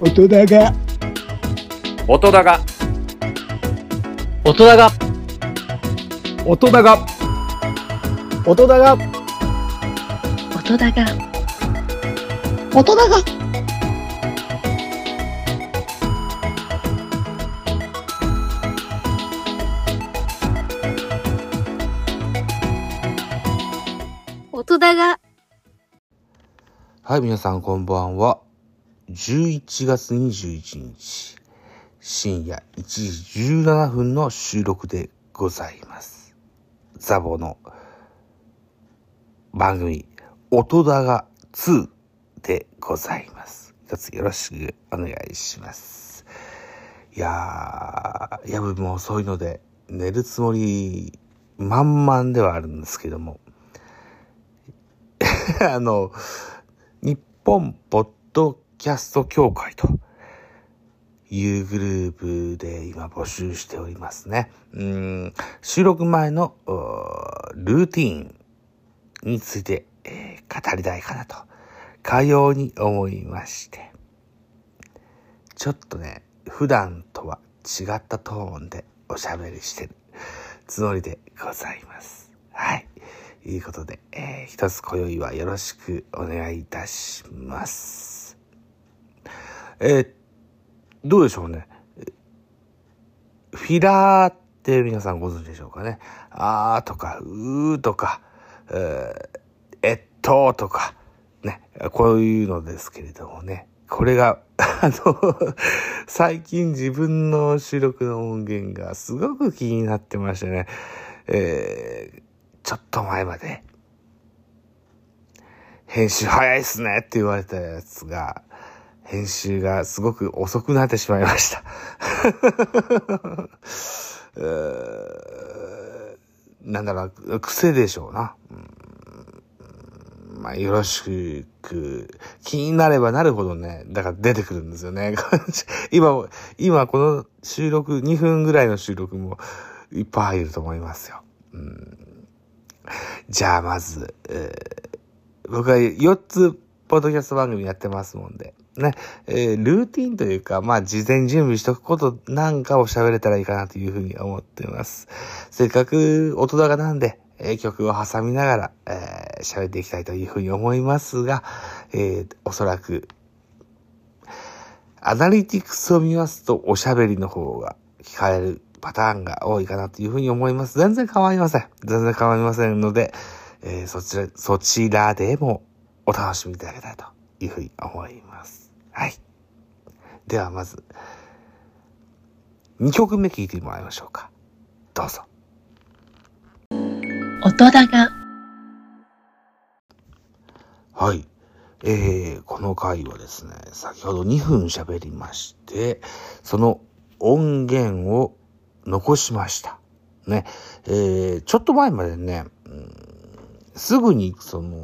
[0.00, 0.74] 音だが。
[2.08, 2.58] 音だが。
[4.44, 4.90] 音だが。
[6.44, 7.06] 音だが。
[8.44, 8.96] 音だが。
[10.64, 11.04] 音だが。
[12.74, 13.16] 音だが。
[24.52, 25.20] 音だが。
[27.02, 28.40] はい、皆さんこんばんは。
[29.10, 31.36] 11月21日、
[32.00, 36.34] 深夜1時17分の収録でございます。
[36.96, 37.58] ザボの
[39.52, 40.06] 番組、
[40.50, 41.90] 音だが2
[42.42, 43.74] でございます。
[43.86, 46.24] 一つよろしくお願いします。
[47.14, 49.60] いやー、夜分も遅いので、
[49.90, 51.18] 寝るつもり
[51.58, 53.38] 満々ではあるんですけども、
[55.60, 56.10] あの、
[57.02, 59.88] 日本ポッドキャスト協会と
[61.30, 64.50] いうグループで今募集しておりますね。
[64.74, 66.54] うん収録前の
[67.54, 68.34] ルーティーン
[69.22, 71.34] について、えー語りたいかなと、
[72.02, 73.90] かように思いまして。
[75.54, 79.94] ちょっとね、普段とは違ったトーンでおしゃべりしてる
[80.66, 82.30] つもりでございます。
[82.52, 82.86] はい。
[83.42, 88.23] ということで、えー一つ今宵はよろしくお願いいたします。
[89.80, 90.08] えー
[91.04, 91.68] どうでしょうね。
[93.52, 95.98] フィラーって皆さんご存知でしょうかね。
[96.30, 98.22] あーとか、うーとか、
[98.70, 100.94] えーっととか、
[101.42, 101.60] ね、
[101.92, 103.68] こういうのですけれどもね。
[103.90, 105.54] これが、 あの、
[106.06, 110.66] 最近自分の収録の音源がすごく気になってましてね。
[111.26, 112.24] えー
[112.64, 113.62] ちょっと前まで、
[115.84, 118.42] 編集早いっすねって言われたやつが、
[119.04, 121.62] 編集がすごく遅くなってしまいました。
[126.62, 128.34] なんだろう、癖でしょうな。
[130.40, 132.08] まあ、よろしく、
[132.42, 135.14] 気になればなるほどね、だから出てくるんですよね。
[135.92, 136.28] 今、
[136.58, 139.38] 今この収録、2分ぐらいの収録も
[139.92, 141.22] いっぱい入ると思いますよ。
[141.52, 141.98] うん
[143.30, 144.94] じゃあまず、えー
[145.48, 146.58] 僕は4つ
[146.88, 148.92] ポッドキャスト番組やってますもんで、ね、
[149.26, 155.08] えールーティンというか、まあ事前準備しとくことなんかを喋れたらいいかなというふうに思っています。
[155.50, 161.44] せっかく音高なんで、えー曲を挟みながら、えー喋っていきたいというふうに思いますが、
[161.92, 163.08] えーおそらく、
[165.00, 170.78] アナリティクスを見ますと、おしゃべりの方が聞かれるパターンが多いかなというふうに思います。
[170.78, 171.66] 全然構いません。
[171.84, 173.12] 全然構いませんので、
[173.62, 175.62] えーそちら、そちらでも
[176.06, 177.04] お楽しみいただけたらと
[177.40, 178.63] いうふうに思います。
[178.94, 179.14] はい。
[180.28, 180.84] ではまず、
[182.80, 184.30] 2曲目聴いてもらいましょうか。
[184.94, 185.22] どうぞ。
[187.44, 188.08] 音だが
[190.92, 191.26] はい。
[191.82, 196.00] えー、この回はですね、先ほど2分喋りまして、
[196.44, 196.80] その
[197.18, 198.36] 音源を
[198.86, 199.80] 残しました。
[200.28, 200.46] ね。
[200.86, 202.63] えー、ちょっと前までね、うん
[203.74, 204.76] すぐにその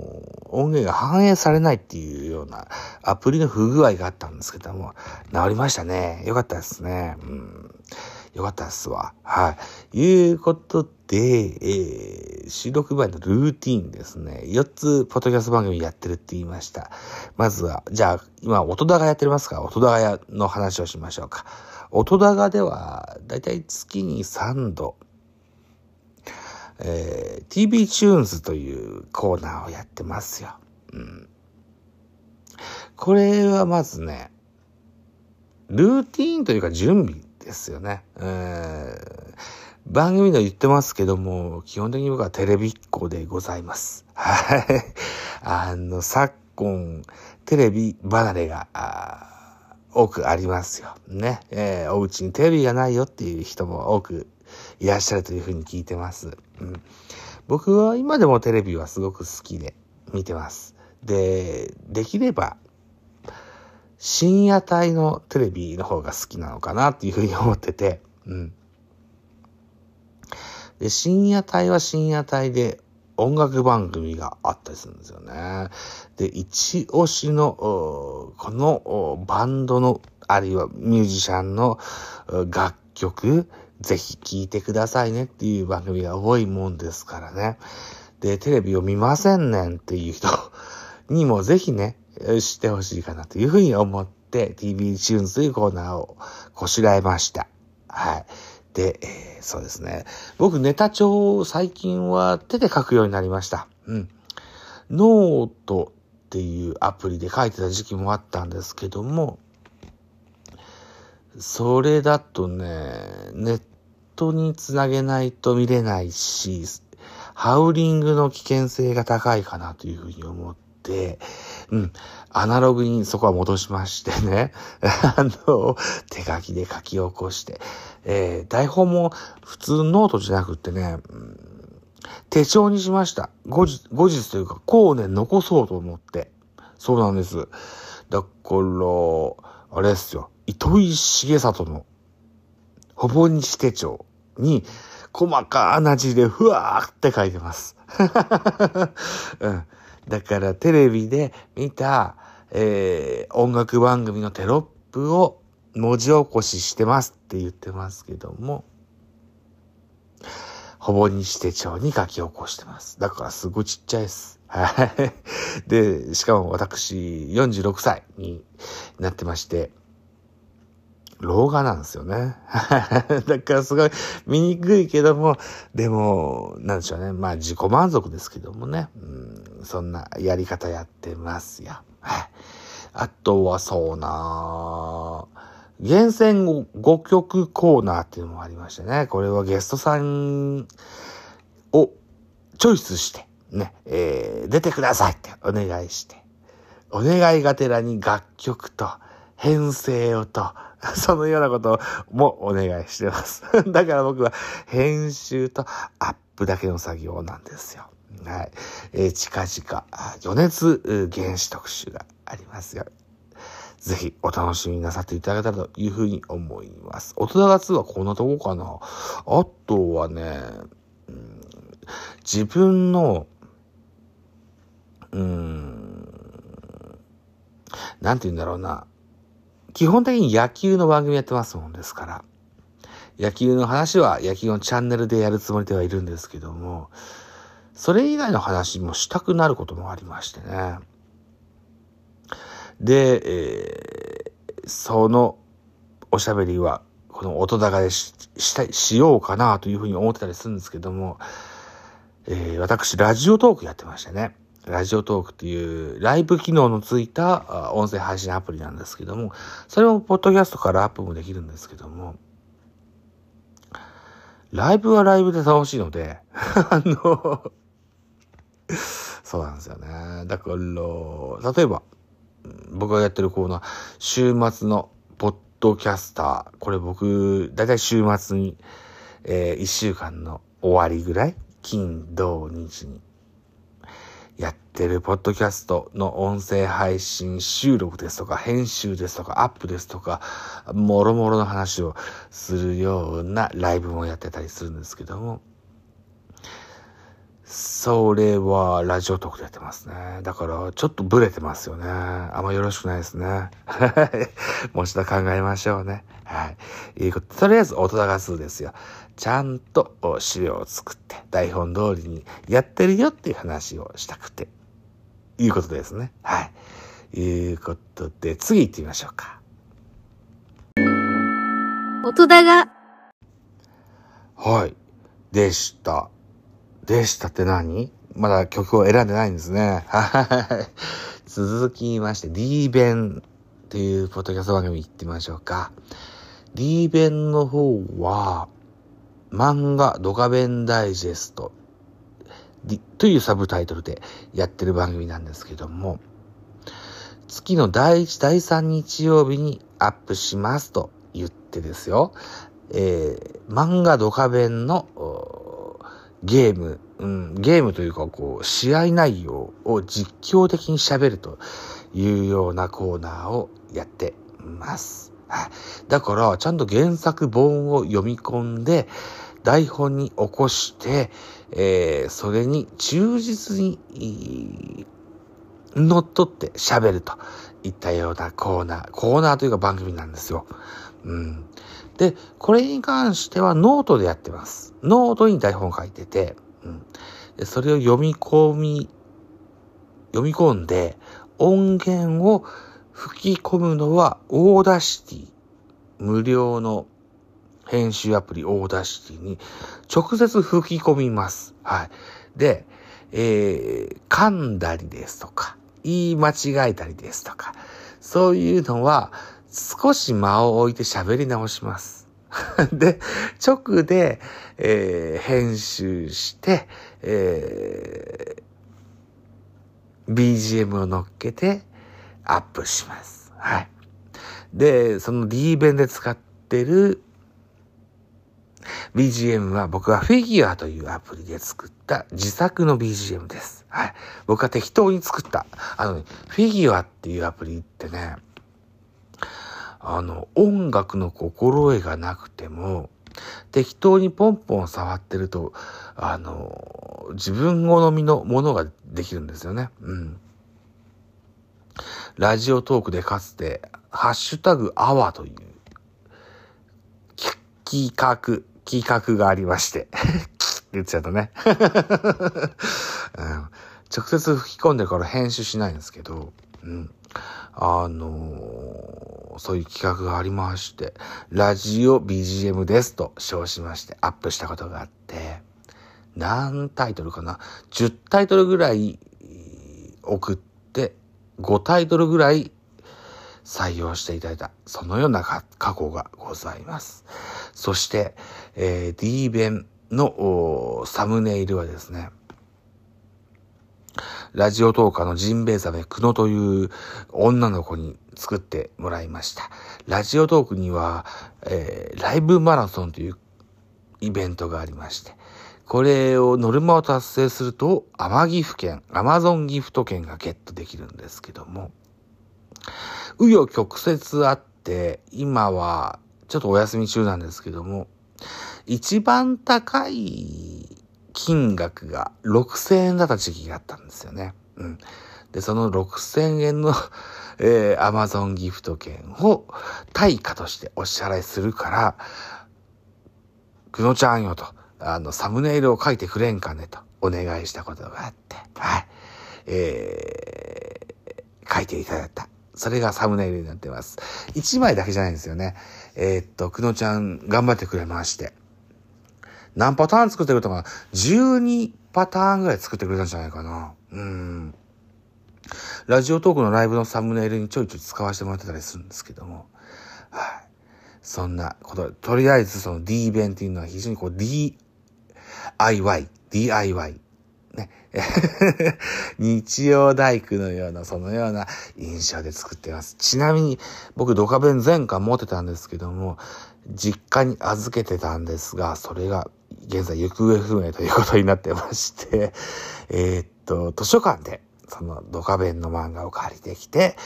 [0.47, 2.67] 音源が反映されないっていうような
[3.03, 4.95] アプリの不具合があったんですけども、
[5.33, 6.25] 治りましたね。
[6.27, 7.17] よかったですね。
[7.23, 7.75] うん。
[8.35, 9.13] よかったですわ。
[9.23, 9.57] は
[9.93, 9.99] い。
[10.01, 14.43] いうことで、えー、収録前のルーティンですね。
[14.47, 16.93] 4つ、ポッドキャスト番組やってるって言いました。
[17.37, 19.57] まずは、じゃあ、今、音高やってますか？
[19.57, 21.45] ら、音高屋の話をしましょうか。
[21.91, 24.97] 音高では、だいたい月に3度、
[26.83, 30.55] えー、TV チューンズというコーナーをやってますよ。
[30.93, 31.29] うん。
[32.97, 34.31] これはまずね、
[35.69, 38.03] ルーティーンというか準備ですよね。
[38.17, 39.21] えー
[39.87, 44.05] 番組では言ってますけども、基本的に僕はテレビっ子でございます。
[44.15, 44.65] はい。
[45.43, 47.03] あの、昨今、
[47.45, 48.69] テレビ離れが、
[49.93, 50.95] 多くありますよ。
[51.09, 51.41] ね。
[51.51, 54.29] えーお家にテレビがないよっていう人も多く
[54.79, 56.37] いらっしゃるというふうに聞いてます。
[56.61, 56.83] うん。
[57.49, 59.75] 僕は今でもテレビはすごく好きで
[60.13, 60.77] 見てます。
[61.03, 62.57] で、できれば、
[63.99, 68.53] 深夜帯のテレビの方が好きなのかなっていうふうに思ってて、うん。
[70.79, 72.81] で、深夜帯は深夜帯で
[73.19, 75.69] 音楽番組があったりするんですよね。
[76.17, 81.79] で、一押しの、このバンドの、あるいはミュージシャンの
[82.51, 83.47] 楽曲、
[83.81, 87.59] ぜひ聴いてくださいねっていう番組が多いもんですからね。
[88.21, 90.29] で、テレビを見ませんねんっていう人
[91.09, 91.97] にもぜひね、
[92.41, 96.17] してほしいかなというふうに思って TV チューンズというコーナーを
[96.55, 97.47] こしらえました。
[97.89, 98.27] はい。
[98.75, 100.05] で、えーそうですね。
[100.39, 103.67] 僕ネタ帳を最近は手で書くようになりました。
[103.87, 104.09] うん。
[104.91, 105.93] ノート
[106.27, 109.39] っていうアプリで書いてた時期もあったんですけども、
[111.39, 112.67] それだとね、
[113.35, 113.63] ネッ
[114.21, 116.65] トにつなげないと見れないし、
[117.33, 121.19] ハウリングの危険性が高いかなというふうに思って、
[121.71, 121.93] うん、
[122.29, 124.53] アナログにそこは戻しましてね、
[125.17, 125.75] あの、
[126.11, 127.63] 手書きで書き起こして、
[128.05, 129.11] えー台本も
[129.43, 131.41] 普通ノートじゃなくってね、うん
[132.29, 133.31] 手帳にしました。
[133.49, 136.31] 後日、後日というか、後年残そうと思って。
[136.79, 137.49] そうなんです。
[138.11, 140.31] だから、あれですよ。
[140.47, 141.85] 糸井重里の、
[142.95, 144.05] ほぼ日手帳
[144.41, 144.65] に、
[145.13, 147.77] 細かな字でふわーって書いてます。
[149.41, 149.65] うん。
[150.09, 152.17] だから、テレビで見た、
[152.51, 155.41] えー、音楽番組のテロップを
[155.75, 158.65] 文字起こししてますって言ってますけども、
[160.79, 162.99] ほぼ日手帳に書き起こしてます。
[162.99, 164.41] だからすごいちっちゃいです。
[164.49, 165.69] はい。
[165.69, 166.95] で、しかも私
[167.31, 168.43] 46歳に
[168.99, 169.71] なってまして、
[171.21, 172.37] 老眼なんですよね。
[173.27, 173.91] だからすごい
[174.27, 175.37] 見にくいけども、
[175.75, 177.13] でも、なんでしょうね。
[177.13, 178.89] まあ自己満足ですけどもね。
[178.97, 178.99] う
[179.63, 181.75] ん、そんなやり方やってますよ。
[182.01, 182.31] はい。
[182.93, 185.25] あとはそうな
[185.81, 189.07] 厳選5曲コーナーっていうのもありましてね。
[189.07, 190.67] これはゲストさん
[191.73, 191.91] を
[192.59, 196.17] チョイスして、ね、えー出てくださいってお願いして、
[196.91, 198.89] お願いがてらに楽曲と
[199.37, 200.53] 編成をと、
[200.97, 201.81] そのようなこと
[202.11, 203.43] もお願いしてます。
[203.71, 204.33] だから僕は
[204.67, 205.67] 編集と
[205.99, 207.85] アップだけの作業なんですよ。
[208.25, 208.51] はい。
[208.93, 209.85] えー近々、
[210.25, 212.85] 余熱原子特集がありますよ。
[213.79, 217.15] ぜひお楽しみなさっていただけたらというふうに思います。
[217.17, 218.79] 大人が2はこんなとこかな？
[219.27, 220.43] あとはね、
[221.09, 221.41] うん
[222.23, 223.27] 自分の、
[225.13, 226.09] うん、
[228.01, 228.87] なんて言うんだろうな。
[229.75, 232.25] 基本的に野球の番組やってますもんですから。
[233.19, 236.91] 野球の話は野球のチャンネルでやるつもりではいるんですけども、
[237.75, 240.79] それ以外の話もしたくなることもありましてね。
[242.81, 244.31] で、えー
[244.67, 245.39] その
[246.13, 251.19] おしゃべりは、この音高でししたしようかなというふうに思ってたりするんですけども、
[252.27, 254.37] えー私、ラジオトークやってましてね。
[254.71, 259.33] ラジオトークっていうライブ機能のついた音声配信アプリなんですけども、
[259.69, 262.17] それもポッドキャストからアップもできるんですけども、
[264.53, 267.53] ライブはライブで楽しいので、 あの、
[269.23, 270.25] そうなんですよね。
[270.27, 271.83] だから、例えば、
[272.73, 273.63] 僕がやってるコーナー、
[273.99, 276.59] 週末のポッドキャスター。
[276.59, 278.57] これ僕、だいたい週末に、
[279.25, 283.01] えー、1週間の終わりぐらい、金、土、日に、
[284.41, 290.23] やってるポッドキャストの音声配信収録ですとか、編集ですとか、アップですとか、
[290.73, 291.95] もろもろの話を
[292.31, 295.43] するようなライブもやってたりするんですけども、
[297.45, 300.21] それはラジオトークでやってますね。
[300.23, 301.85] だから、ちょっとブレてますよね。
[301.87, 303.51] あんまよろしくないですね。
[304.73, 306.05] もう一度考えましょうね。
[306.25, 306.55] は
[306.97, 307.05] い。
[307.05, 308.73] いうこととりあえず、音高数ですよ。
[309.17, 314.49] ちゃんとお資料を作って、台本通りにやってるよっていう話をしたくて、
[315.39, 316.13] いうことですね。
[316.23, 316.51] は
[317.13, 317.21] い。
[317.21, 319.41] いうことで、次行ってみましょうか。
[322.05, 322.73] 音だが、
[324.37, 324.75] はい。
[325.33, 326.09] でした。
[326.87, 327.93] でしたって何？
[328.17, 329.85] まだ曲を選んでないんですね。
[329.87, 331.29] はい。
[331.31, 335.73] 続きまして、D 弁っていうポッドキャスト番組行ってみましょうか。
[336.55, 338.49] D 弁の方は、
[339.33, 341.53] 漫画ドカベンダイジェスト
[342.99, 344.03] というサブタイトルで
[344.35, 345.99] やってる番組なんですけども、
[347.29, 352.13] 月の第1、第3日曜日にアップしますと言ってですよ。
[352.73, 354.87] えー漫画ドカベンの
[356.23, 361.39] ゲーム、うん、ゲームというかこう、試合内容を実況的に喋ると
[361.93, 365.13] いうようなコーナーをやってます。
[365.89, 368.89] だから、ちゃんと原作本を読み込んで、
[369.43, 371.11] 台本に起こして、
[371.53, 374.87] えーそれに忠実に、
[375.77, 377.17] 乗っ取って喋ると
[377.63, 380.47] いったようなコーナー、コーナーというか番組なんですよ。
[381.05, 381.45] うん。
[381.97, 384.75] で、これに関してはノートでやってます。
[384.83, 386.83] ノートに台本書いてて、うん。
[387.37, 388.89] でそれを読み込み、
[390.09, 390.99] 読み込んで、
[391.39, 392.45] 音源を
[392.93, 395.29] 吹き込むのは Audacity。
[395.99, 396.87] 無料の
[397.71, 399.39] 編集アプリ Audacity に
[399.95, 401.55] 直接吹き込みます。
[401.63, 401.91] はい。
[402.37, 402.65] で、
[403.13, 407.55] えー、噛んだりですとか、言い間違えたりですとか、
[408.01, 409.13] そういうのは
[409.53, 412.09] 少し間を置いて喋り直します。
[412.73, 412.99] で、
[413.45, 414.21] 直で、
[414.59, 416.69] えー編集して、
[417.03, 418.41] えー
[420.13, 421.63] BGM を乗っけて
[422.25, 423.33] アップします。
[423.37, 423.69] はい。
[424.53, 426.17] で、その D 弁で使っ
[426.49, 427.01] てる
[428.95, 433.65] BGM は僕はフィギュアというアプリで作った自作の BGM です。
[433.69, 433.95] はい。
[434.27, 435.47] 僕は適当に作った。
[435.77, 438.17] あのね、フィギュアっていうアプリってね、
[439.81, 442.91] あの、音楽の心得がなくても、
[443.51, 445.53] 適当にポンポン触ってると、
[445.97, 449.71] あの、自分好みのものができるんですよね。
[449.81, 450.21] うん。
[452.17, 455.35] ラジオトークでかつて、ハッシュタグアワという
[457.65, 459.89] 企画、企画がありまして。
[460.73, 461.53] 言っちゃったね、 うん。
[463.97, 466.95] 直接吹き込んでるから編集しないんですけど、うん。
[467.55, 470.93] あのーそういう企画がありまして、
[471.31, 475.41] ラジオ BGM ですと称しましてアップしたことがあって、
[476.15, 477.39] 何タイトルかな
[477.71, 478.99] ?10 タイトルぐらい
[480.03, 480.95] 送って、
[481.41, 482.53] 5タイトルぐらい
[483.45, 487.07] 採用していただいた、そのような過去がございます。
[487.55, 488.15] そして、
[488.57, 492.11] えー D 弁のサムネイルはですね、
[494.33, 496.71] ラジオトーカーのジンベエザメクノという
[497.11, 499.51] 女の子に作ってもらいました。
[499.89, 501.05] ラジオトークには、
[501.43, 503.17] えーライブマラソンという
[504.01, 505.13] イベントがありまして、
[505.67, 511.71] これをノルマを達成すると、天岐阜県、アマゾンギフト券がゲットできるんですけども、
[513.19, 517.87] 紆余曲折あって、今はちょっとお休み中なんですけども、
[518.67, 520.69] 一番高い
[521.13, 524.35] 金額が6000円だった時期があったんですよね。
[524.57, 524.79] うん。
[525.33, 526.75] で、その6000円の、
[527.39, 529.47] えー、アマゾンギフト券を
[529.93, 531.95] 対価としてお支払いするから、
[533.73, 534.45] くのちゃんよと、
[534.79, 538.87] あの、サムネイルを書いてくれんかねとお願いしたことがあって、はい。
[539.47, 542.29] えー、書いていただいた。
[542.55, 543.97] それがサムネイルになってます。
[544.35, 545.55] 1枚だけじゃないんですよね。
[546.03, 548.33] えーっと、くのちゃん頑張ってくれまして。
[549.55, 550.65] 何パターン作ってくれたかな
[550.95, 553.75] ?12 パターンぐらい作ってくれたんじゃないかな。
[553.93, 554.55] うん。
[555.87, 559.51] ラジオトークのライブのサムネイルにちょいちょい使わせてもらってたりするんですけども。
[560.09, 560.49] はい。
[561.03, 567.01] そんなこと、とりあえずその D 弁っていうのは非常にこう DIY、DIY。
[569.19, 572.95] 日曜大工のような、そのような印象で作ってます。
[572.99, 573.59] ちなみに、
[573.97, 576.17] 僕ドカ弁前回持ってたんですけども、
[576.69, 579.29] 実家に預けてたんですが、それが
[579.67, 582.33] 現在行方不明ということになってまして、
[582.91, 586.97] えーっと、図書館で、そのドカ弁の漫画を借りてきて、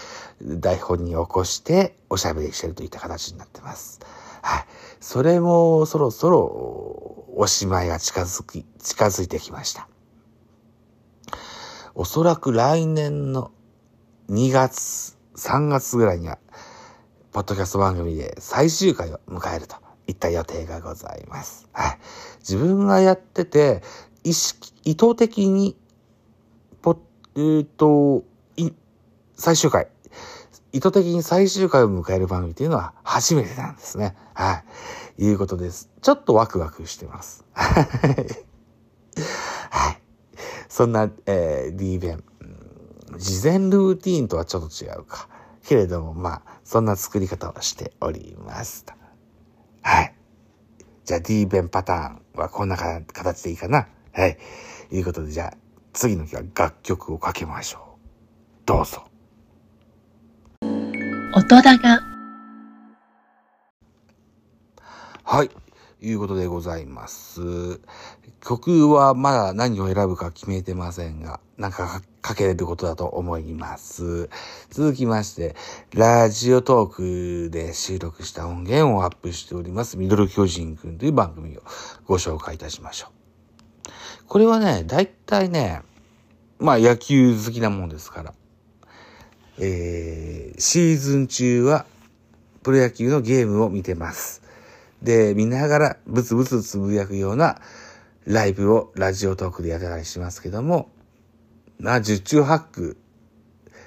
[0.42, 4.00] 台本に起こして、おしゃべりしてるといった形になってます。
[4.42, 4.66] はい。
[5.00, 9.88] それも、そろそろ、おしまいが近づき、近づいてきました。
[11.96, 13.52] おそらく来年の
[14.28, 16.38] 2月、3月ぐらいには、
[17.30, 19.76] ポッドキャスト番組で最終回を迎えると
[20.08, 21.68] いった予定がございます。
[21.72, 21.98] はい。
[22.40, 23.82] 自分がやってて、
[24.24, 25.76] 意識、意図的に、
[26.82, 26.98] ポ
[27.36, 28.24] えーと、
[28.56, 28.72] い、
[29.36, 29.86] 最終回、
[30.72, 34.16] 意図的に最終回を迎える番組っていうのは初めてなんですね。
[34.34, 34.64] は
[35.16, 35.24] い。
[35.24, 35.90] いうことです。
[36.02, 37.44] ちょっとワクワクしてます。
[37.54, 37.70] は
[39.92, 40.03] い。
[40.74, 42.24] そんな、えー、D 弁。
[42.40, 45.28] うん事前ルーティーンとはちょっと違うか。
[45.64, 48.92] けれども、まあ、そんな作り方をしておりますと。
[49.82, 50.14] はい。
[51.04, 53.86] じゃあ D 弁パターンはこんなか形でいいかな。
[54.14, 54.36] はい。
[54.90, 55.56] いうことで、じゃあ、
[55.92, 58.66] 次の日は楽曲をかけましょう。
[58.66, 59.04] どうぞ。
[61.36, 62.00] 音高、
[65.22, 65.50] はい。
[66.06, 67.80] いうことでございます。
[68.40, 74.28] 曲はまだ何を選ぶか決めてませんが、なんかかけれることだと思います。
[74.70, 75.56] 続きまして、
[75.94, 81.62] ラジオトークで収録した音源をアップしております、ミドル巨人くんという番組を
[82.06, 83.90] ご紹介いたしましょう。
[84.26, 85.82] これはね、だいたいね、
[86.58, 88.34] まあ野球好きなもんですから、
[89.58, 91.86] えー、シーズン中は
[92.62, 94.43] プロ野球のゲームを見てます。
[95.04, 97.60] で、見ながらブツブツつぶやくような
[98.24, 100.90] ライブをラジオトークでやったりしますけども、
[101.78, 102.96] まあ、十中八九、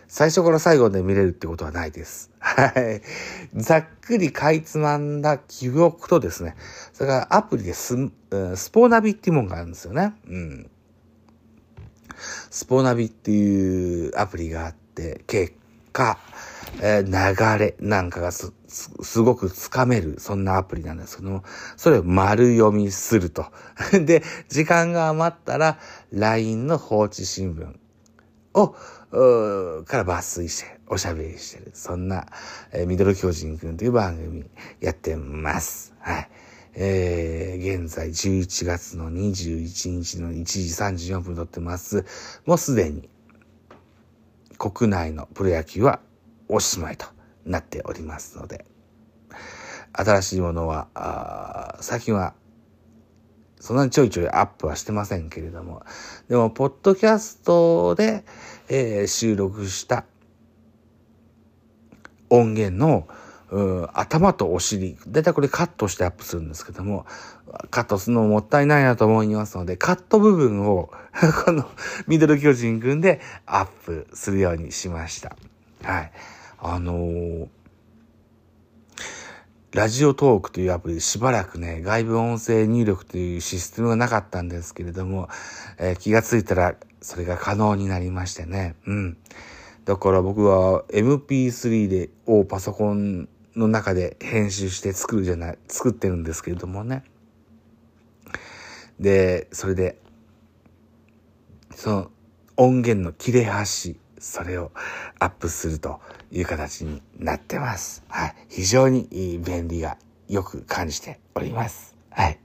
[0.08, 2.30] 最初から最後まで見れるってことはないです。
[2.40, 3.02] はい。
[3.60, 6.56] ざっくりかいつまんだ記憶とですね、
[6.94, 7.96] それからアプリでス
[8.56, 10.14] スポーナビっていうもんがあるんですよね。
[10.28, 10.70] うん。
[12.52, 15.56] スポーナビっていうアプリがあって、結
[15.92, 16.20] 果、
[16.82, 21.44] えー流れなんかがす、す、すごくつかめる、そんなアプリなんですけども、
[21.76, 23.46] それを丸読みすると。
[23.92, 25.80] で、時間が余ったら、
[26.12, 27.76] LINE の放置新聞
[28.54, 28.76] を、
[29.86, 31.72] から抜粋して、おしゃべりしてる。
[31.74, 32.28] そんな、
[32.72, 35.94] えーミドル巨人くんという番組やってます。
[36.00, 36.30] はい。
[36.80, 42.06] えー、現在11月の21日の1時34分撮ってます。
[42.46, 43.10] もうすでに、
[44.60, 46.02] 国内のプロ野球は
[46.50, 47.06] おしまいと
[47.46, 48.66] なっておりますので、
[49.94, 52.34] 新しいものは、最近は、
[53.60, 55.84] そんなにちょいちょいアップはしてませんけれども、
[56.30, 58.24] でも、ポッドキャストで、
[58.70, 60.06] えー収録した
[62.30, 63.08] 音源の、
[63.50, 67.06] うん頭とお尻、だいたいこれカットしてアップするんですけども、
[67.72, 70.92] カットするのももったいないなと思いますので、カット部分を、
[71.46, 71.66] この
[72.08, 75.36] ミドル巨人くんでアップするようにしました。
[75.84, 76.12] はい。
[76.60, 77.48] あのー
[79.74, 85.30] ラジオトークというアプリしばらくね、外部音声入力というシステムがなかったんですけれども、
[85.78, 88.76] えー気がついたらそれが可能になりましてね。
[88.88, 89.18] うん。
[89.86, 97.04] だから僕は MP3 で、をパソコンの中で編集して作るじゃない、作ってるんですけれどもね。
[99.00, 100.00] で、それで、
[101.76, 102.12] その
[102.56, 103.98] 音源の切れ端、
[104.28, 104.72] それを
[105.20, 108.04] アップするという形になってます。
[108.10, 108.36] はい。
[108.50, 111.96] 非常にいい便利がよく感じております。
[112.10, 112.38] はい。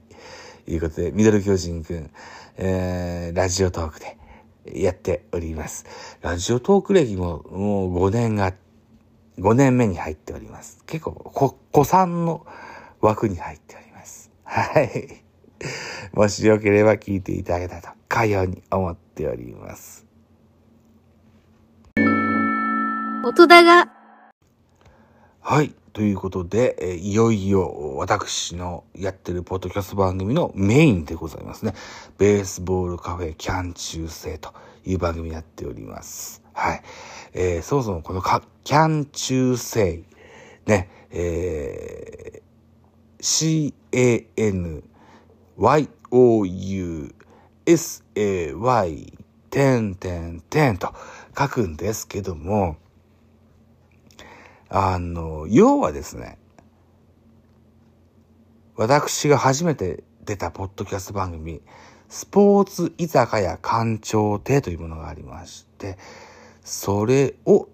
[0.65, 2.09] ということで、ミドル巨人くん、
[2.55, 4.17] えー、ラジオトークで
[4.65, 5.85] やっております。
[6.21, 8.53] ラジオトーク歴ももう5年が、
[9.39, 10.81] 5年目に入っております。
[10.85, 12.45] 結構、こ、子さんの
[13.01, 14.31] 枠に入っております。
[14.45, 15.21] はい。
[16.13, 20.12] もしよければ聞いていただけたと、かように思っております。
[23.25, 23.89] 音だが、
[25.39, 25.73] はい。
[25.93, 31.73] ということで、えーいよいよ私のやってるポッドキャスト番組のメインでございますね。
[32.17, 36.43] ベースボールカフェキャン中世という番組やっております。
[36.51, 36.81] はい。
[37.31, 40.03] えーそもそもこのかキャン中世、
[40.65, 44.83] ね、えー C-A-N-Y-O-U-S-A-Y
[49.49, 50.93] 点点点と
[51.37, 52.75] 書くんですけども、
[54.75, 56.39] あの、要はですね、
[58.75, 61.61] 私が初めて出たポッドキャスト番組、
[62.09, 65.99] スポーツ居酒屋館長亭というものがありまして、
[66.63, 67.69] それを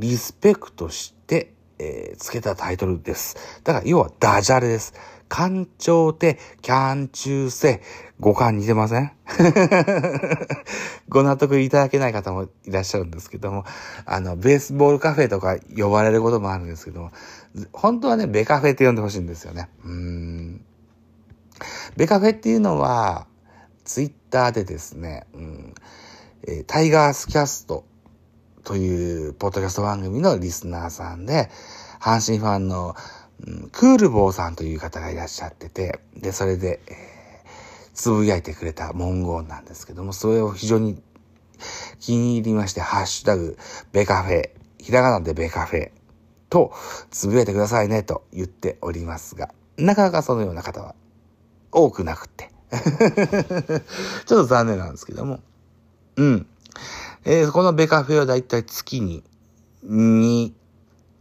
[0.00, 3.36] リスペクトして、えーつけたタイトルです。
[3.62, 4.94] だから要はダジャレです。
[5.28, 7.80] 館長亭、キャン中世、
[8.20, 9.12] 五感似てません？
[11.08, 13.64] ご納得いただけない方もいらっしゃるんですけども、
[14.06, 17.10] あの、ベースボールカフェとか呼ばれることもあるんですけども、
[17.72, 19.68] 本当はね、ベカフェって呼んでほしいんですよね。
[19.84, 20.64] うん。
[21.96, 23.26] ベカフェっていうのは、
[23.84, 25.74] ツイッターでですね、うん
[26.46, 27.84] えータイガースキャスト
[28.64, 31.50] というポッドキャスト番組のリスナーさんで、
[32.00, 32.94] 阪神ファンの、
[33.46, 37.18] うんクールボーさんという方がいらっしゃってて、で、それで、えー
[37.98, 41.02] つぶやいてくれた文言なんですけども、それを非常に
[41.98, 43.58] 気に入りまして、ハッシュタグ、
[43.90, 45.90] ベカフェ、ひらがなでベカフェ
[46.48, 46.72] と
[47.10, 50.94] つぶやいてくださいねと言っておりますが、なかなかそのような方は
[51.72, 52.52] 多くなくって。
[52.70, 55.40] ちょっと残念なんですけども。
[56.14, 56.46] うん。
[57.24, 59.24] えーこのベカフェはだいたい月に
[59.84, 60.52] 2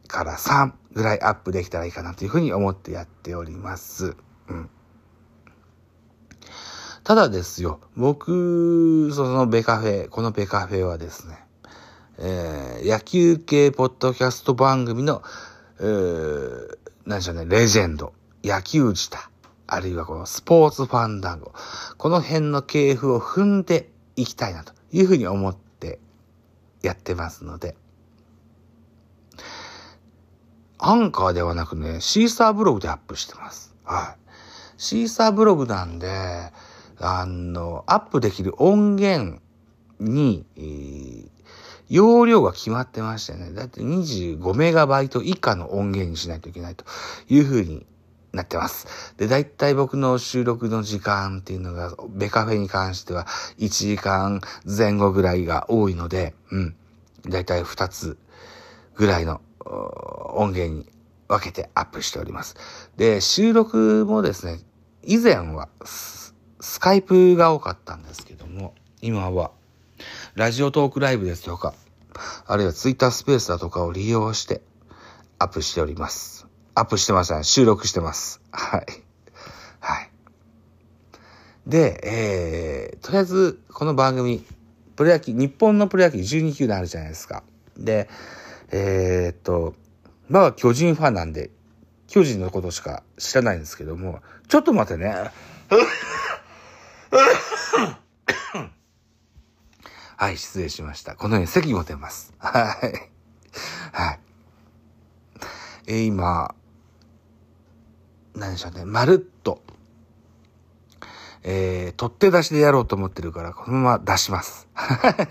[0.07, 4.17] から3ぐらいアップできたらいいかなというふうに思ってやっております。
[4.49, 4.69] うん。
[7.03, 11.37] ただですよ、僕、そのベカフェ、このベカフェはですね、
[12.17, 15.21] えー野球系ポッドキャスト番組の、
[15.79, 19.17] えー、何でしょうね、レジェンド、野球舌、
[19.67, 21.53] あるいはこのスポーツファンダンゴ、
[21.97, 25.99] この辺の系譜を踏んでいきたいなというふうに思って
[26.81, 27.75] やってますので、
[30.79, 33.75] アンカーではなくね、シーサーブログでアップしてます。
[33.83, 34.31] はい。
[34.77, 36.51] シーサーブログなんで、
[36.99, 39.39] あの、アップできる音源
[39.99, 41.37] に、えー
[41.89, 46.83] 容量が決まってましてね、だって25メガバイト以下の音源にしないといけないと
[47.29, 47.85] いう風に
[48.33, 49.15] なってます。
[49.17, 53.25] で、だいたい僕の収録の時間っていうのが、ベカフェに関しては
[53.57, 56.75] 1時間前後ぐらいが多いので、うん。
[57.25, 58.17] だいたい2つ
[58.95, 59.41] ぐらいの
[60.35, 60.89] 音源に
[61.27, 62.55] 分けてアップしております。
[62.95, 64.59] で、収録もですね、
[65.03, 66.33] 以前はス
[66.79, 69.51] カイプが多かったんですけども、今は
[70.35, 71.73] ラジオトークライブですとか、
[72.45, 74.61] あるいはツイッタースペースだとかを利用して
[75.39, 76.47] アップしております。
[76.75, 77.43] アップしてません。
[77.43, 78.41] 収録してます。
[78.51, 78.85] はい。
[79.79, 80.09] はい。
[81.65, 84.43] で、えー、とりあえず、この番組、
[84.95, 87.43] プロ野球、日本のプロ野球12球団あるじゃないですか。
[87.77, 88.09] で、
[88.71, 89.75] えー、っと、
[90.29, 91.51] まあ巨人ファンなんで、
[92.07, 95.13] 巨人のことしか知らないんですけども、ちょっと待ってね。
[100.19, 101.15] はい、失礼しました。
[101.15, 102.33] このように席も出ます。
[102.39, 103.11] はい。
[103.91, 104.19] はい。
[105.87, 106.55] えー、今、
[108.35, 109.61] 何でしょうね、まるっと、
[111.49, 114.67] えー、取って出しでやろうと思ってるから、このまま出します。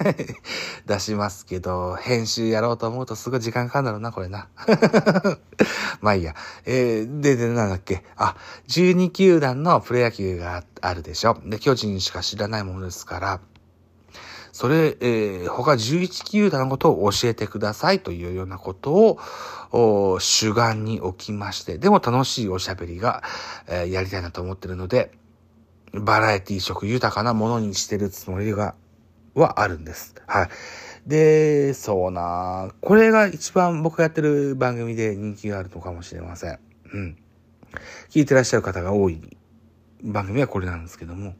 [0.86, 4.48] 出しますけど、編集やろうと思うとすごい時間かかるんだろうな、これな。
[6.00, 6.34] まあいいや。
[6.64, 8.02] えー、で、で、なんだっけ。
[8.16, 8.34] あ、
[8.68, 11.36] 12球団のプロ野球があるでしょ。
[11.44, 13.40] で、巨人しか知らないものですから、
[14.52, 19.18] それ、えー、他11球団のことを教えてくださいというようなこと
[19.70, 23.22] を、主眼に置きまして、でも楽しいおしゃべりが、
[23.66, 25.12] えー、やりたいなと思ってるので、
[25.92, 28.74] バラエティ色豊かなものにしてるつもりが、
[29.34, 30.14] はあるんです。
[30.26, 30.48] はい。
[31.06, 36.58] で、そうなこれが一番僕がやってる番組で人気があるのかもしれません。
[36.92, 37.16] うん。
[38.10, 39.36] 聞いてらっしゃる方が多い
[40.02, 41.34] 番組はこれなんですけども。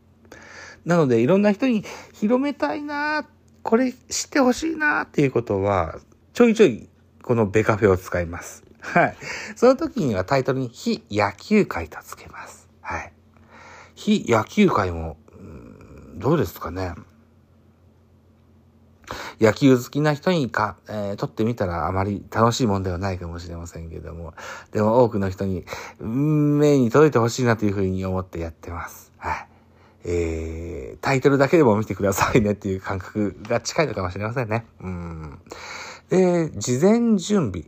[0.85, 3.27] なので、いろんな人に広めたいな
[3.63, 5.99] これ知ってほしいなっていうことは、
[6.33, 6.89] ちょいちょい
[7.23, 8.63] このベカフェを使います。
[8.81, 9.17] はい。
[9.57, 12.69] その時にはタイトルに非野球会とつけます。
[12.81, 13.13] はい。
[13.97, 15.17] 非野球界も、
[16.17, 16.95] どうですかね。
[19.41, 24.35] 野球好きな人にか、えー、撮ってみたらあまり楽しいもんではないかもしれませんけども、
[24.71, 25.65] でも多くの人に、
[25.99, 29.13] 目に届いてほしいなというふうに思ってやってます。
[29.17, 29.49] はい。
[30.05, 34.67] えー、タイトルだけでも見てくださいねっていう感覚が近いのかもしれませんね。
[34.81, 35.41] うん。
[36.11, 37.65] で、事前準備。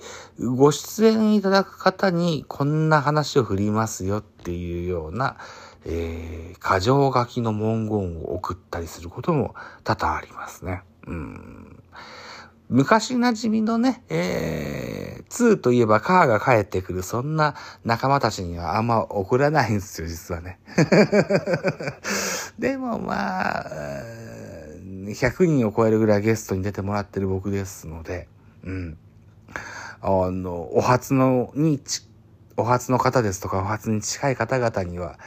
[0.56, 5.36] ご出演いただく方にこんな話を振りますよっていうような、
[5.90, 10.82] えー、過剰書きの文言を送ったりすることも多々ありますね。
[11.06, 11.82] うん。
[12.68, 17.54] 昔馴染みのね、えー、2といえばカーが帰ってくる、そんな
[17.86, 20.58] 仲間たちにはあんま送らないんですよ、実はね。
[22.58, 23.64] でもまあ、
[25.06, 28.28] 100人を超えるぐらいゲストに出てもらってる僕ですので、
[28.62, 28.98] うん。
[30.02, 31.80] あの、お初のに
[32.58, 35.18] お初の方ですとか、お初に近い方々には、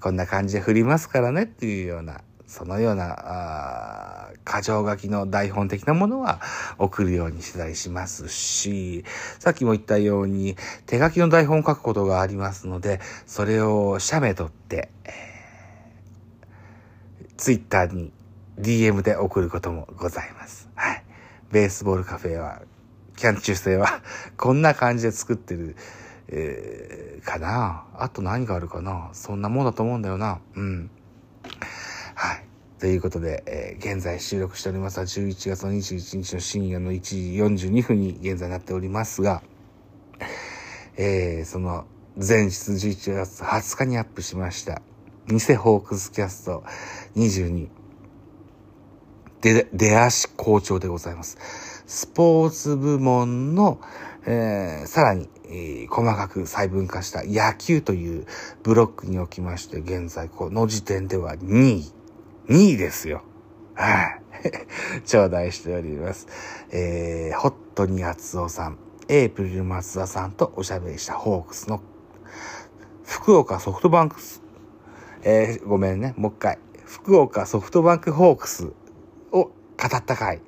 [0.00, 6.40] こんな感じで振りますからねっていうような、そのような、あ過剰書きの台本的なものは
[6.78, 9.04] 送るようにしたりしますし、
[9.38, 18.10] さっきも言ったように、手書きの台本を書くことがありますので、それを写メ取って、えー、ツイッターに
[18.58, 20.68] DM で送ることもございます。
[20.74, 21.04] はい。
[21.52, 22.62] ベースボールカフェは、
[23.16, 24.02] キャン中世は、
[24.36, 25.76] こんな感じで作ってる、
[26.30, 27.84] えー、かな。
[27.94, 29.10] あと何があるかな。
[29.12, 30.40] そんなもんだと思うんだよな。
[30.54, 30.90] うん。
[32.14, 32.44] はい。
[32.78, 39.42] ということで、えー、現在収録しておりますは11月の21日の深夜の1時42分に現在なっておりますが、
[40.96, 41.84] えー、その
[42.16, 44.80] 前日11月20日にアップしました、
[45.28, 46.64] 偽ホークスキャスト
[47.16, 47.68] 22、
[49.40, 51.38] で、出足好調でございます。
[51.86, 53.80] スポーツ部門の、
[54.26, 58.26] えー、さらに、えー、細かく細分化した野球という
[58.62, 61.92] ブロックにおきまして、現在この時点では2位。
[62.48, 63.22] 2位ですよ。
[63.74, 64.20] はい。
[65.04, 66.26] 頂戴しております。
[66.70, 71.82] えー、ホットニアツオさん、エイプリル松田さんとおしゃべりしたホークスの
[73.04, 74.40] 福岡ソフトバンクス、
[75.22, 76.58] えー、ごめんね、もう一回。
[76.84, 78.72] 福岡ソフトバンクホークス
[79.32, 79.52] を語
[79.96, 80.40] った回、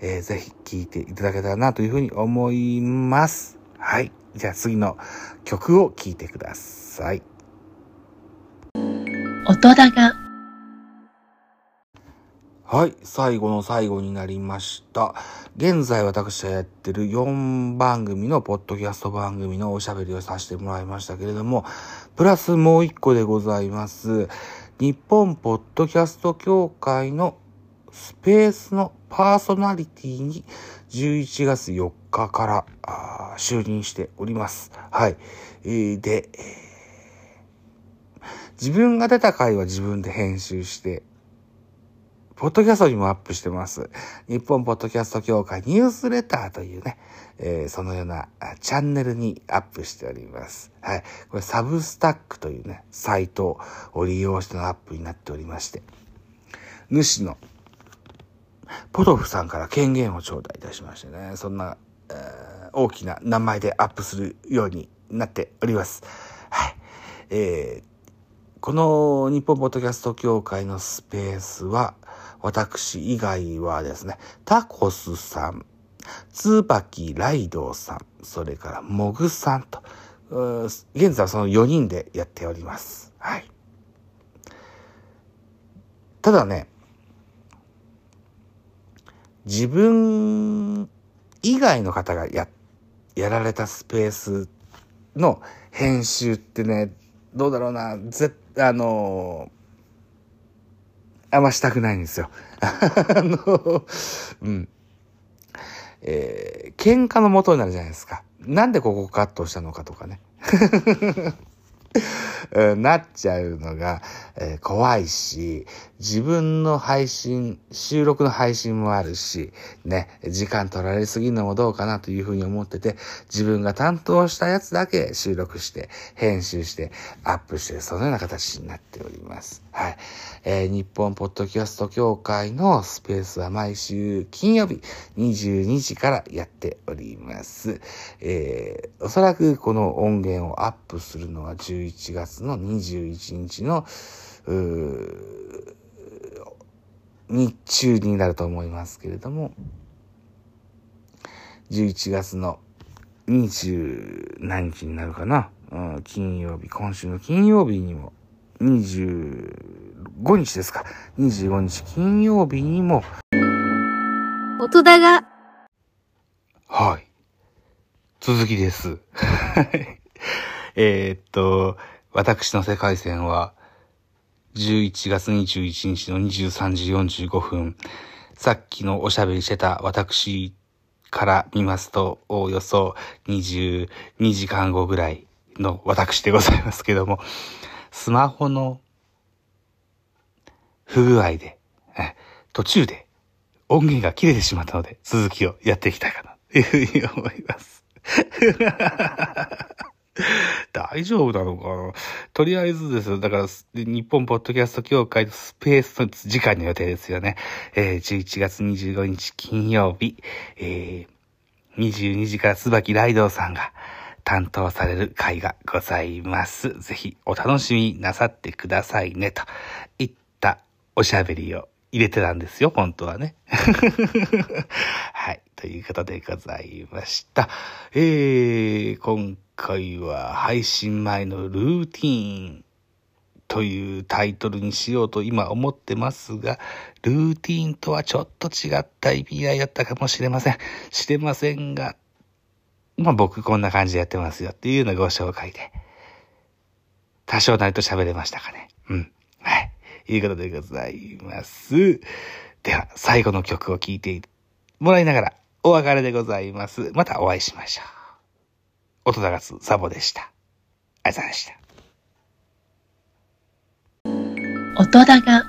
[0.00, 3.58] えー、ぜひ聴いていただけたらなというふうに思います。
[3.78, 4.12] はい。
[4.36, 4.98] じゃあ次の
[5.44, 7.22] 曲を聴いてください。
[9.48, 10.12] 音だが。
[12.64, 12.94] はい。
[13.04, 15.14] 最後の最後になりました。
[15.56, 21.64] 現在私はやってる4番組のポッドキャスト番組のおしゃべりをさせてもらいましたけれども、
[22.16, 24.28] プラスもう一個でございます。
[24.78, 27.38] 日本ポッドキャスト協会の
[27.92, 30.44] スペースのパーソナリティに
[30.90, 34.70] 11月4日から就任しております。
[34.90, 35.16] はい。
[35.64, 36.28] え、で、
[38.60, 41.02] 自分が出た回は自分で編集して、
[42.36, 43.88] ポッドキャストにもアップしてます。
[44.28, 46.98] 日本ポッドキャスト協会ニュースレターというね、
[47.38, 48.28] えーそのような
[48.60, 50.70] チャンネルにアップしております。
[50.82, 51.04] はい。
[51.30, 53.58] これサブスタックというね、サイト
[53.94, 55.82] を利用してのアップになっておりまして、
[56.90, 57.38] 主の
[58.92, 61.76] ポトフさんから権限を頂戴いたしましてね、そんな、
[62.10, 62.46] えー
[62.78, 66.02] 大きな名前でアップするようになっております。
[66.50, 66.76] はい。
[67.30, 67.96] えー
[68.60, 71.94] この日本ポッドキャスト協会のスペースは、
[72.40, 75.64] 私以外はですね、タコスさん、
[76.32, 79.84] ツーパキライドウさん、それからモグさんと、
[80.94, 83.12] 現在はその4人でやっております。
[83.18, 83.48] はい。
[86.20, 86.66] ただね、
[89.46, 90.90] 自分
[91.42, 92.48] 以外の方がや、
[93.14, 94.48] やられたスペース
[95.14, 96.92] の編集ってね、
[97.34, 99.50] どうだろうな、ぜ、あの
[101.30, 102.30] あんましたくないんですよ。
[102.60, 102.74] あ
[103.22, 103.84] の、
[104.42, 104.68] うん。
[106.02, 108.22] えー、喧嘩の元になるじゃないですか。
[108.40, 110.20] なんでここカットしたのかとかね。
[112.76, 114.02] なっちゃうのが、
[114.36, 115.66] えー怖いし、
[115.98, 119.52] 自分の配信、収録の配信もあるし、
[119.84, 126.92] ね、時間取られすぎるのもどうかなというふうに思ってて、自分が担当したやつだけ収録して、編集して、
[127.24, 129.62] アップして、そのような形になっております。
[129.72, 129.96] はい。
[130.44, 134.80] えー日本ポッドキャスト協会のスペースは毎週金曜日
[135.16, 137.80] 22時からやっております。
[138.20, 143.86] えーおそらくこの音源をアップするのは11月の21日の、
[144.46, 145.76] うー
[147.28, 149.52] 日中になると思いますけれども、
[151.70, 152.60] 11月の
[153.28, 158.12] 20何日になるかな、うん、金曜日、今週の金曜日にも、
[158.60, 160.84] 25日ですか。
[161.18, 163.02] 25日金曜日にも、
[164.60, 165.26] 音だが、
[166.68, 167.06] はい。
[168.20, 168.98] 続きです。
[169.12, 170.00] は い
[170.76, 171.76] えーっと、
[172.12, 173.54] 私の世界線は、
[174.56, 176.94] 11月21日の23時
[177.26, 177.76] 45分、
[178.34, 180.54] さっきのおしゃべりしてた私
[181.10, 182.94] から見ますと、おおよそ
[183.28, 183.88] 22
[184.32, 185.26] 時間後ぐらい
[185.58, 187.18] の私でございますけども、
[187.90, 188.80] スマホの
[190.86, 191.58] 不具合で、
[192.54, 193.06] 途中で
[193.68, 197.84] 音源が切れてしまったので、続きをやっていきたいかな、というふうに思います。
[200.72, 201.92] 大丈夫なのかな？
[202.32, 203.18] とりあえずですよ。
[203.18, 207.36] だから、日本ポッドキャスト協会のスペースの次回の予定ですよね。
[207.74, 210.16] えー11月25日金曜日、
[210.56, 211.16] えー
[211.78, 213.70] 22時から椿ライドさんが
[214.24, 216.70] 担当される回がございます。
[216.80, 219.42] ぜひお楽しみなさってくださいね、と
[219.98, 220.58] いった
[220.94, 223.34] おしゃべりを入れてたんですよ、本当はね。
[225.26, 225.42] はい。
[225.56, 227.48] ということでございました。
[227.92, 232.64] えー、今回は配信前のルーティーン
[233.48, 236.60] というタイトルにしようと今思ってますが、
[237.02, 240.58] ルーティーンとはちょっと違った意味合いだったかもしれません。
[240.92, 241.96] 知れませんが、
[242.96, 245.72] まあ僕こんな感じでやってますよっていうようなご紹介で、
[247.24, 248.68] 多少なりと喋れましたかね。
[248.90, 249.10] うん。
[249.40, 249.72] はい。
[250.06, 252.00] いうことでございます。
[252.62, 254.22] では、最後の曲を聴いて
[254.78, 256.92] もらいながらお別れでございます。
[256.94, 259.10] またお会いしましょう。
[259.10, 260.30] 音高津サボでした。
[261.02, 261.66] ありがとうございました。
[264.82, 265.45] 音高。